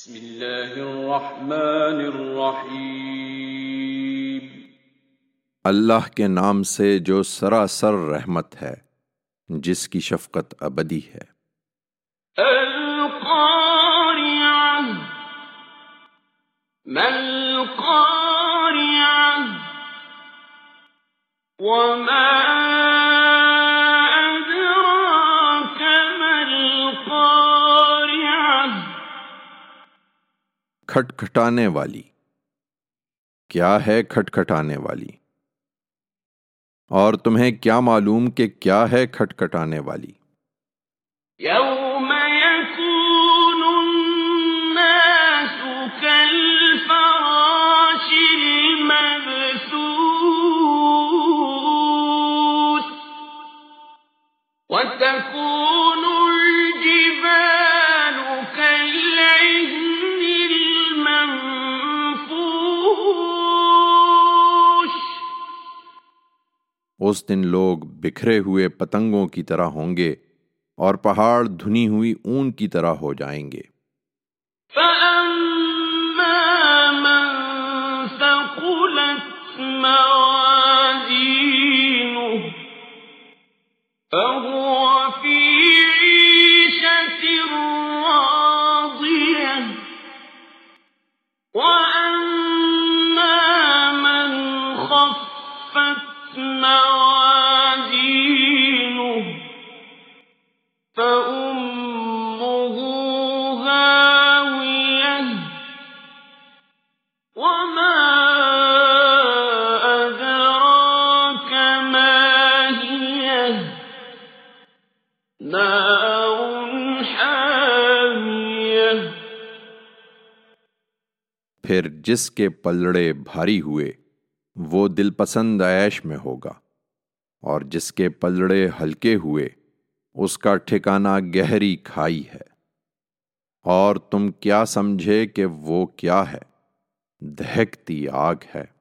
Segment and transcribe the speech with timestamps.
[0.00, 4.48] بسم اللہ الرحمن الرحیم
[5.64, 8.74] اللہ کے نام سے جو سراسر رحمت ہے
[9.48, 11.24] جس کی شفقت ابدی ہے۔
[12.36, 14.80] القارعہ
[16.86, 19.36] ما القارعہ
[21.58, 22.89] وما
[30.90, 32.02] کھٹکھٹانے والی۔
[33.48, 35.08] کیا ہے کھٹکھٹانے والی؟
[36.90, 40.12] اور تمہیں کیا معلوم کہ کیا ہے کھٹکھٹانے والی؟
[41.40, 42.12] يوم
[54.70, 55.89] وتكون
[67.00, 70.14] اس دن لوگ بکھرے ہوئے پتنگوں کی طرح ہوں گے
[70.76, 73.62] اور پہاڑ دھنی ہوئی اون کی طرح ہو جائیں گے۔
[74.74, 75.50] فأما
[96.38, 97.90] موازينه
[100.94, 102.76] فأمه
[103.68, 105.24] هاوية
[107.36, 107.96] وما
[110.06, 111.52] أدراك
[112.72, 113.64] هي؟
[115.40, 119.10] نار حامية.
[121.62, 121.88] پھر
[123.60, 123.99] ہوئے
[124.56, 126.52] وہ دل پسند عیش میں ہوگا۔
[127.42, 129.48] اور جس کے پلڑے ہلکے ہوئے،
[130.14, 132.50] اس کا ٹھکانہ گہری کھائی ہے۔
[133.64, 136.38] اور تم کیا سمجھے کہ وہ کیا ہے؟
[137.20, 138.79] دہکتی آگ ہے۔